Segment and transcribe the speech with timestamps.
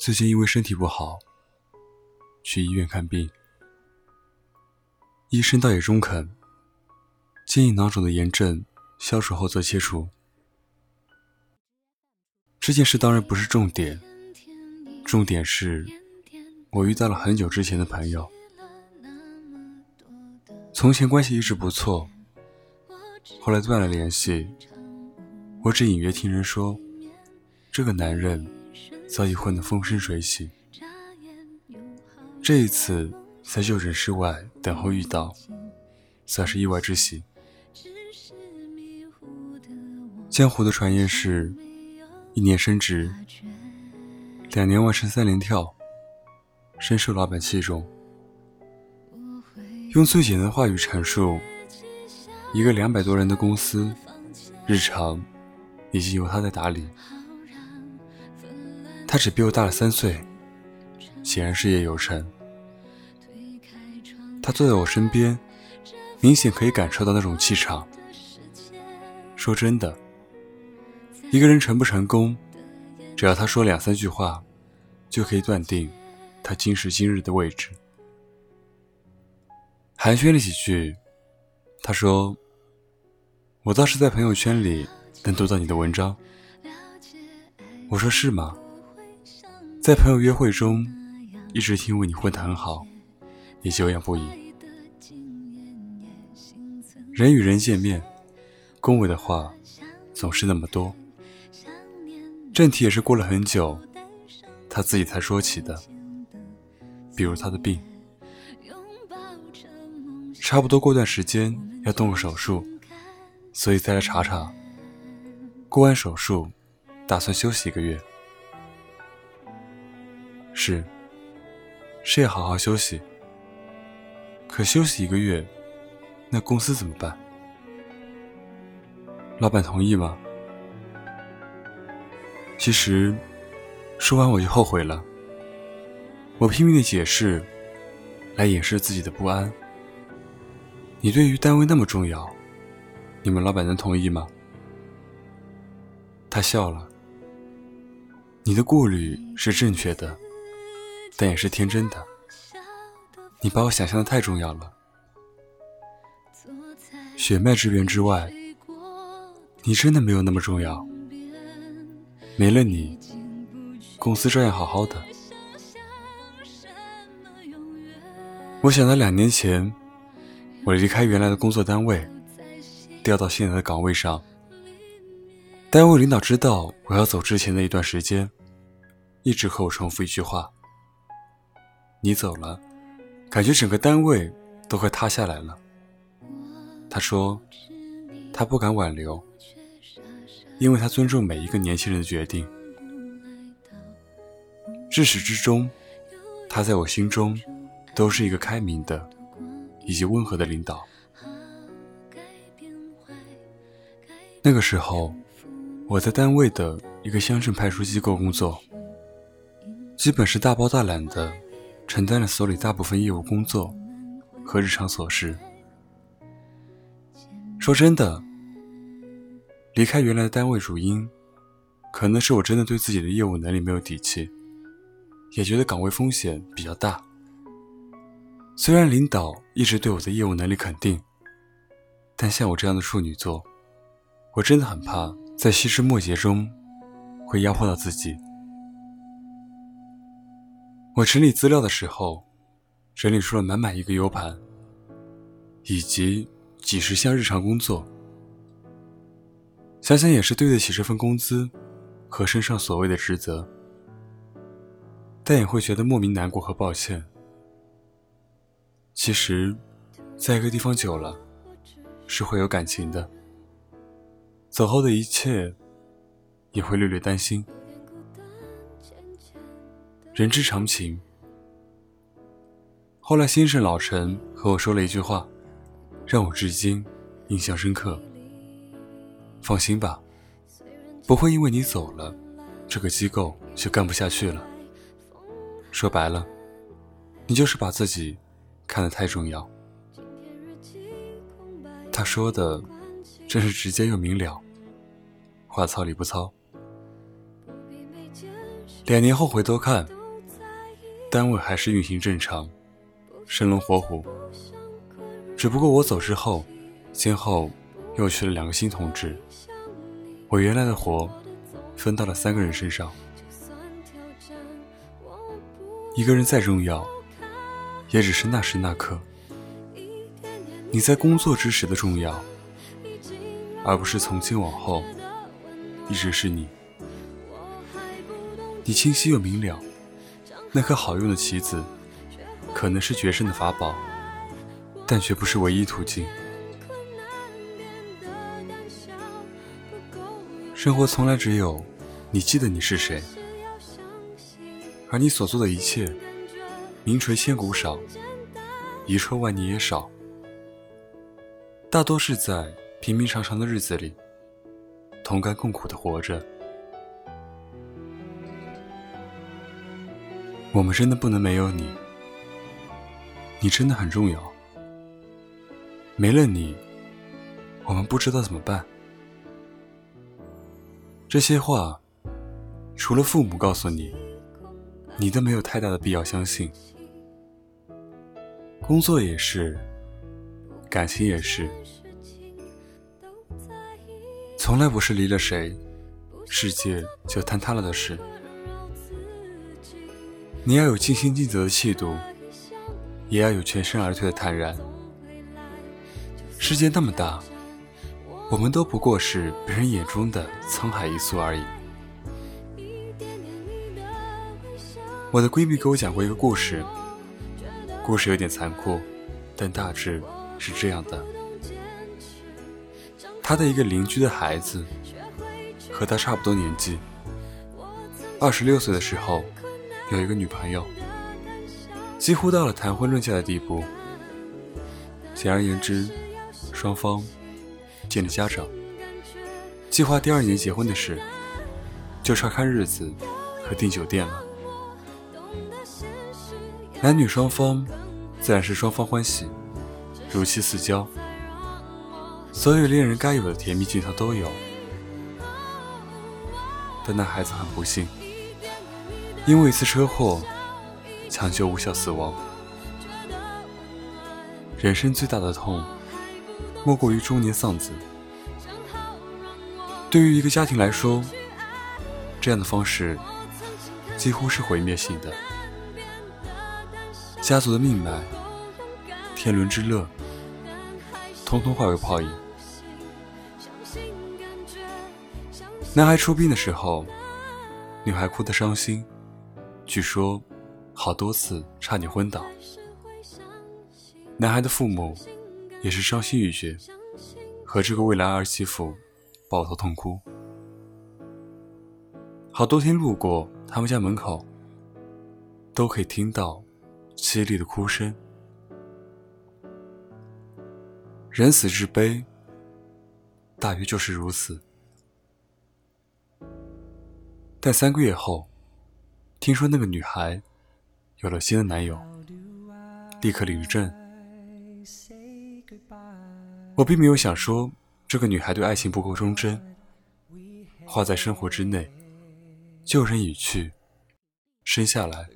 [0.00, 1.18] 最近因为身体不好，
[2.42, 3.28] 去医院看病。
[5.28, 6.30] 医生倒也中肯，
[7.46, 8.64] 建议囊肿的炎症
[8.98, 10.08] 消除后再切除。
[12.58, 14.00] 这件事当然不是重点，
[15.04, 15.86] 重点是
[16.70, 18.26] 我遇到了很久之前的朋友，
[20.72, 22.08] 从前关系一直不错，
[23.38, 24.48] 后来断了联系。
[25.62, 26.74] 我只隐约听人说，
[27.70, 28.59] 这个男人。
[29.12, 30.48] 早已混得风生水起，
[32.40, 35.34] 这一次在就诊室外等候遇到，
[36.26, 37.24] 算是意外之喜。
[40.28, 41.52] 江湖的传言是，
[42.34, 43.12] 一年升职，
[44.52, 45.74] 两年完成三连跳，
[46.78, 47.84] 深受老板器重。
[49.90, 51.40] 用最简单的话语阐述，
[52.54, 53.92] 一个两百多人的公司，
[54.68, 55.20] 日常
[55.90, 56.86] 已经由他在打理。
[59.12, 60.24] 他只比我大了三岁，
[61.24, 62.24] 显然事业有成。
[64.40, 65.36] 他坐在我身边，
[66.20, 67.84] 明显可以感受到那种气场。
[69.34, 69.98] 说真的，
[71.32, 72.36] 一个人成不成功，
[73.16, 74.40] 只要他说两三句话，
[75.08, 75.90] 就可以断定
[76.40, 77.70] 他今时今日的位置。
[79.96, 80.94] 寒暄了几句，
[81.82, 82.36] 他说
[83.64, 84.86] ：“我倒是在朋友圈里
[85.24, 86.16] 能读到你的文章。”
[87.90, 88.56] 我说：“是吗？”
[89.80, 90.86] 在朋友约会中，
[91.54, 92.86] 一直听为你混得很好，
[93.62, 94.52] 也久仰不已。
[97.10, 98.02] 人与人见面，
[98.78, 99.50] 恭维的话
[100.12, 100.94] 总是那么多。
[102.52, 103.78] 正题也是过了很久，
[104.68, 105.82] 他自己才说起的，
[107.16, 107.80] 比如他的病，
[110.34, 112.62] 差不多过段时间要动个手术，
[113.50, 114.52] 所以再来查查。
[115.70, 116.50] 过完手术，
[117.06, 117.98] 打算休息一个月。
[120.62, 120.84] 是，
[122.04, 123.00] 是要好好休息。
[124.46, 125.42] 可休息一个月，
[126.28, 127.18] 那公司怎么办？
[129.38, 130.18] 老板同意吗？
[132.58, 133.16] 其实，
[133.98, 135.02] 说完我就后悔了。
[136.36, 137.42] 我拼命的解释，
[138.36, 139.50] 来掩饰自己的不安。
[141.00, 142.30] 你对于单位那么重要，
[143.22, 144.26] 你们老板能同意吗？
[146.28, 146.86] 他笑了。
[148.42, 150.14] 你的顾虑是正确的。
[151.20, 152.02] 但也是天真的，
[153.42, 154.72] 你把我想象的太重要了。
[157.14, 158.32] 血脉之源之外，
[159.62, 160.82] 你真的没有那么重要。
[162.36, 162.98] 没了你，
[163.98, 164.96] 公司照样好好的。
[168.62, 169.70] 我想到两年前，
[170.64, 172.08] 我离开原来的工作单位，
[173.04, 174.22] 调到现在的岗位上。
[175.68, 178.30] 单位领导知道我要走之前的一段时间，
[179.22, 180.50] 一直和我重复一句话。
[182.02, 182.58] 你走了，
[183.28, 184.32] 感觉整个单位
[184.68, 185.54] 都快塌下来了。
[186.88, 187.38] 他说，
[188.32, 189.22] 他不敢挽留，
[190.58, 192.48] 因为他尊重每一个年轻人的决定。
[194.90, 195.68] 至始至终，
[196.48, 197.38] 他在我心中
[197.94, 199.08] 都是一个开明的
[199.84, 200.82] 以及温和的领导。
[204.42, 205.14] 那个时候，
[205.86, 208.58] 我在单位的一个乡镇派出机构工作，
[209.98, 211.30] 基本是大包大揽的。
[211.90, 213.74] 承担了所里大部分业务工作
[214.44, 215.36] 和日常琐事。
[217.58, 218.22] 说真的，
[219.74, 221.10] 离开原来的单位主因，
[221.92, 224.30] 可能是我真的对自己的业务能力没有底气，
[225.32, 227.02] 也觉得岗位风险比较大。
[228.54, 231.00] 虽然领导一直对我的业务能力肯定，
[232.14, 233.42] 但像我这样的处女座，
[234.36, 236.48] 我真的很怕在细枝末节中
[237.26, 238.16] 会压迫到自己。
[241.00, 242.22] 我整理资料的时候，
[242.94, 244.38] 整理出了满满一个 U 盘，
[245.62, 246.28] 以及
[246.58, 247.86] 几十项日常工作。
[249.80, 251.48] 想想也是对得起这份工资
[252.06, 253.48] 和身上所谓的职责，
[255.24, 257.02] 但也会觉得莫名难过和抱歉。
[258.92, 259.56] 其实，
[260.18, 261.18] 在一个地方久了，
[262.06, 263.10] 是会有感情的。
[264.50, 265.54] 走后的一切，
[266.52, 267.42] 也会略略担心。
[270.12, 271.00] 人之常情。
[272.98, 275.26] 后来，先生老陈和我说了一句话，
[276.06, 276.84] 让我至今
[277.28, 278.00] 印象深刻。
[279.40, 280.00] 放心吧，
[281.06, 282.14] 不会因为你走了，
[282.66, 284.44] 这个机构就干不下去了。
[285.70, 286.26] 说白了，
[287.26, 288.18] 你就是把自己
[288.66, 289.48] 看得太重要。
[291.92, 292.62] 他说的
[293.28, 294.40] 真是直接又明了，
[295.46, 296.32] 话糙理不糙。
[298.86, 299.86] 两年后回头看，
[301.10, 302.48] 单位还是运行正常，
[303.26, 304.04] 生龙活虎。
[305.36, 306.44] 只不过我走之后，
[306.92, 307.50] 先后
[307.98, 309.16] 又去了两个新同志，
[310.28, 311.10] 我原来的活
[311.74, 312.92] 分到了三个人身上。
[315.96, 316.86] 一个人再重要，
[317.90, 318.96] 也只是那时那刻。
[320.70, 322.22] 你在工作之时的重要，
[323.64, 324.84] 而不是从今往后
[325.88, 326.46] 一直是你。
[328.62, 329.60] 你清晰又明了，
[330.52, 331.62] 那颗好用的棋子，
[332.52, 333.74] 可能是决胜的法宝，
[334.86, 336.04] 但却不是唯一途径。
[340.54, 341.64] 生活从来只有
[342.10, 343.00] 你记得你是谁，
[344.90, 345.90] 而你所做的一切，
[346.82, 347.78] 名垂千古少，
[348.86, 349.88] 遗臭万年也少。
[351.70, 353.94] 大多是在平平常常的日子里，
[355.04, 356.20] 同甘共苦的活着。
[360.52, 361.68] 我们真的不能没有你，
[363.40, 364.20] 你真的很重要。
[365.96, 366.56] 没了你，
[367.64, 368.64] 我们不知道怎么办。
[371.08, 371.80] 这些话，
[372.74, 373.94] 除了父母告诉你，
[374.96, 376.50] 你都没有太大的必要相信。
[378.60, 379.58] 工作也是。
[380.68, 381.50] 感情也是，
[384.38, 385.52] 从来不是离了谁，
[386.28, 387.98] 世界就坍塌了的事。
[390.42, 391.94] 你要有尽心尽责的气度，
[393.08, 394.56] 也要有全身而退的坦然。
[396.38, 397.22] 世界那么大，
[398.30, 401.42] 我们都不过是别人眼中的沧海一粟而已。
[405.10, 406.64] 我的闺蜜给我讲过一个故事，
[407.84, 408.80] 故事有点残酷，
[409.36, 410.02] 但大致。
[410.42, 411.04] 是这样的，
[413.22, 414.64] 她的一个邻居的孩子
[415.70, 416.78] 和他差不多年纪，
[418.18, 419.22] 二十六岁的时候
[419.90, 420.64] 有一个女朋友，
[421.98, 423.64] 几乎到了谈婚论嫁的地步。
[425.14, 425.88] 简而言之，
[426.52, 427.02] 双方
[427.88, 428.46] 见了家长，
[429.68, 430.98] 计划第二年结婚的事，
[432.02, 432.90] 就差看日子
[433.42, 434.22] 和订酒店了。
[436.80, 437.66] 男女双方
[438.20, 439.26] 自然是双方欢喜。
[440.12, 440.86] 如漆似胶，
[442.32, 444.28] 所有恋人该有的甜蜜镜头都有。
[446.84, 447.86] 但那孩子很不幸，
[449.26, 450.20] 因为一次车祸，
[451.08, 452.12] 抢救无效死亡。
[454.58, 455.64] 人生最大的痛，
[456.64, 457.70] 莫过于中年丧子。
[459.90, 461.02] 对于一个家庭来说，
[462.20, 462.98] 这样的方式
[463.96, 465.12] 几乎是毁灭性的。
[467.20, 467.92] 家族的命脉，
[469.14, 469.86] 天伦之乐。
[471.24, 472.10] 通通化为泡影。
[475.72, 476.84] 男孩出殡的时候，
[477.84, 478.84] 女孩哭得伤心，
[479.70, 480.20] 据说
[480.74, 482.26] 好多次差点昏倒。
[484.16, 484.96] 男孩的父母
[485.62, 486.58] 也是伤心欲绝，
[487.46, 488.74] 和这个未来儿媳妇
[489.28, 489.96] 抱头痛哭。
[492.32, 494.26] 好多天路过他们家门口，
[495.54, 496.42] 都可以听到
[496.96, 497.94] 凄厉的哭声。
[501.10, 502.04] 人死之悲，
[503.38, 504.42] 大约就是如此。
[507.38, 508.28] 但三个月后，
[509.20, 510.20] 听说那个女孩
[511.00, 511.78] 有了新的男友，
[513.02, 513.70] 立刻领证。
[516.54, 517.50] 我并没有想说
[517.86, 519.38] 这个女孩对爱情不够忠贞，
[520.64, 521.70] 花在生活之内，
[522.64, 523.52] 旧人已去，
[524.44, 525.06] 生下来，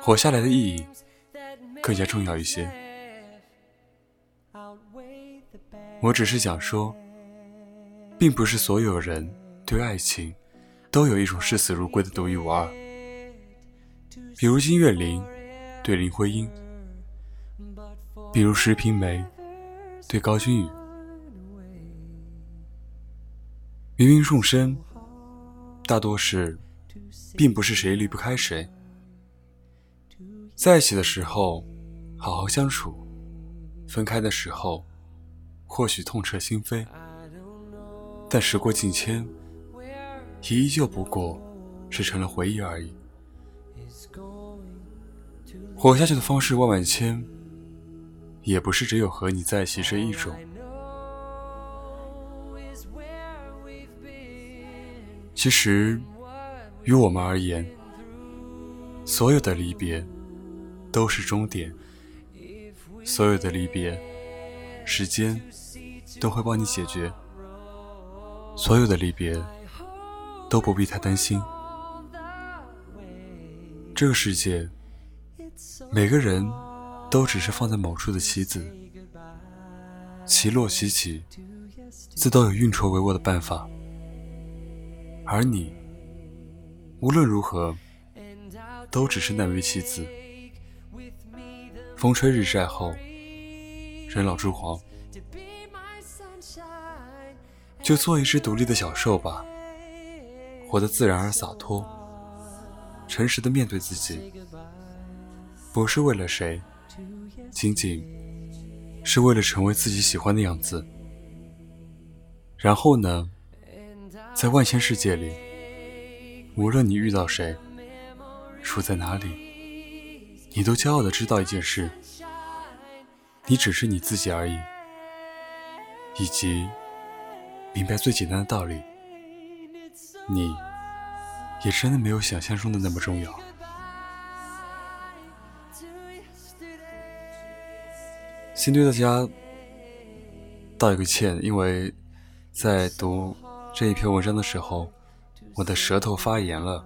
[0.00, 0.86] 活下来的意义
[1.82, 2.70] 更加重要一些。
[6.00, 6.94] 我只是想说，
[8.16, 9.28] 并不是所有人
[9.66, 10.32] 对爱情
[10.92, 12.85] 都有一种视死如归的独一无二。
[14.36, 15.24] 比如金岳霖
[15.82, 16.48] 对林徽因，
[18.32, 19.24] 比如石平梅
[20.08, 20.68] 对高君宇。
[23.96, 24.76] 芸芸众生，
[25.86, 26.58] 大多是，
[27.36, 28.68] 并不是谁离不开谁。
[30.54, 31.66] 在一起的时候，
[32.18, 32.92] 好好相处；
[33.88, 34.84] 分开的时候。
[35.68, 36.86] 或许痛彻心扉，
[38.30, 39.28] 但时过境迁，
[40.48, 41.42] 也依旧不过
[41.90, 42.94] 是成了回忆而已。
[45.76, 47.24] 活下去的方式万万千，
[48.42, 50.34] 也不是只有和你在一起这一种。
[55.34, 56.00] 其实，
[56.84, 57.66] 于我们而言，
[59.04, 60.04] 所有的离别
[60.90, 61.72] 都是终点，
[63.04, 64.00] 所有的离别，
[64.84, 65.40] 时间。
[66.18, 67.12] 都会帮你解决
[68.56, 69.38] 所有的离别，
[70.48, 71.38] 都不必太担心。
[73.96, 74.68] 这个世界，
[75.90, 76.46] 每个人
[77.10, 78.62] 都只是放在某处的棋子，
[80.26, 81.24] 棋落棋起，
[82.14, 83.66] 自都有运筹帷幄的办法。
[85.24, 85.74] 而你，
[87.00, 87.74] 无论如何，
[88.90, 90.06] 都只是那枚棋子。
[91.96, 92.92] 风吹日晒后，
[94.10, 94.78] 人老珠黄，
[97.82, 99.42] 就做一只独立的小兽吧，
[100.68, 101.82] 活得自然而洒脱，
[103.08, 104.32] 诚实的面对自己，
[105.72, 106.60] 不是为了谁，
[107.50, 108.04] 仅仅
[109.04, 110.84] 是为了成为自己喜欢的样子。
[112.56, 113.30] 然后呢？
[114.34, 115.32] 在万千世界里，
[116.56, 117.56] 无论你遇到谁，
[118.62, 121.90] 处在哪里，你都骄傲的知道一件事：
[123.46, 124.58] 你只是你自己而已，
[126.18, 126.68] 以及
[127.72, 128.82] 明白最简单的道理，
[130.28, 130.54] 你
[131.64, 133.40] 也真的没有想象中的那么重要。
[138.54, 139.28] 先对大家
[140.78, 141.94] 道一个歉，因为
[142.52, 143.36] 在读。
[143.78, 144.90] 这一篇文章的时候，
[145.54, 146.82] 我的舌头发炎了，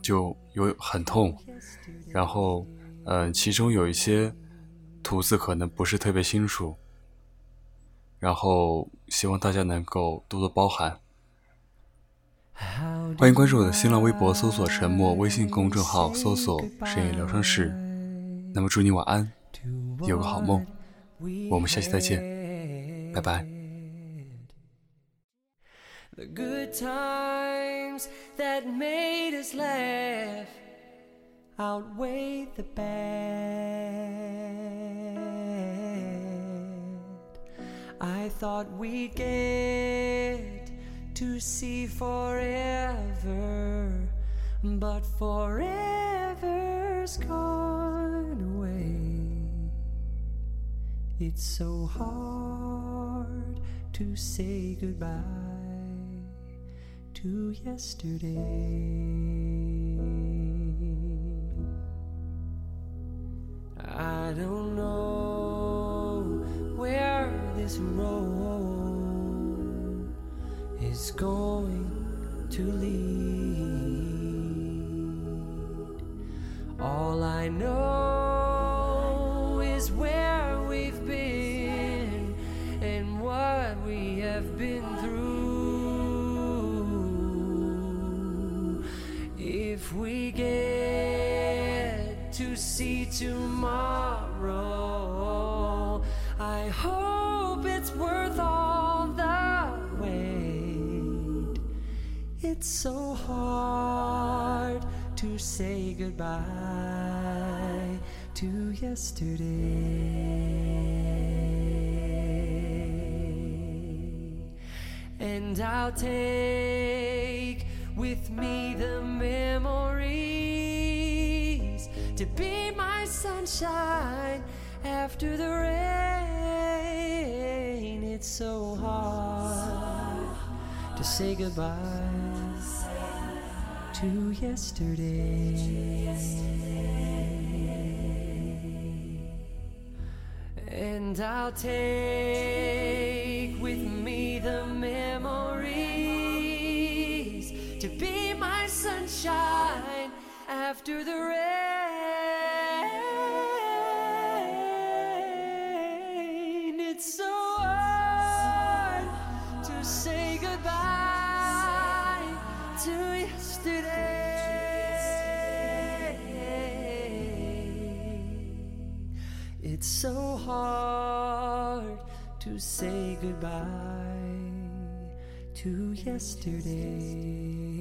[0.00, 1.36] 就有很痛，
[2.10, 2.64] 然后，
[3.06, 4.32] 嗯，其中有一些
[5.02, 6.76] 吐字可能不是特别清楚，
[8.20, 11.00] 然后希望大家能够多多包涵。
[13.18, 17.68] 欢迎关注我的新浪微博，搜索“沉默”，微信公众号搜索“深夜疗伤室”。
[18.54, 19.32] 那么祝你晚安，
[20.06, 20.66] 有个好梦，
[21.50, 22.20] 我们下期再见，
[23.12, 23.46] 拜拜。
[26.14, 30.46] The good times that made us laugh
[31.56, 32.82] outweigh the bad.
[37.98, 40.51] I thought we'd get
[41.22, 42.98] to see forever,
[44.64, 48.96] but forever's gone away.
[51.20, 53.60] It's so hard
[53.92, 55.22] to say goodbye
[57.14, 59.81] to yesterday.
[71.16, 73.02] Going to lead.
[76.80, 82.34] All I know is where we've been
[82.80, 85.12] and what we have been through.
[89.38, 94.42] If we get to see tomorrow,
[96.40, 98.51] I hope it's worth all
[102.62, 106.38] It's so hard to say goodbye
[108.34, 109.42] to yesterday.
[115.18, 117.66] And I'll take
[117.96, 119.88] with me the memories
[122.14, 124.44] to be my sunshine
[124.84, 125.74] after the rain.
[128.04, 130.28] It's so hard
[130.96, 132.21] to say goodbye
[134.02, 135.54] to yesterday.
[140.66, 142.91] And I'll take
[169.82, 171.98] It's so hard
[172.38, 173.66] to say goodbye
[175.54, 177.71] to yesterday.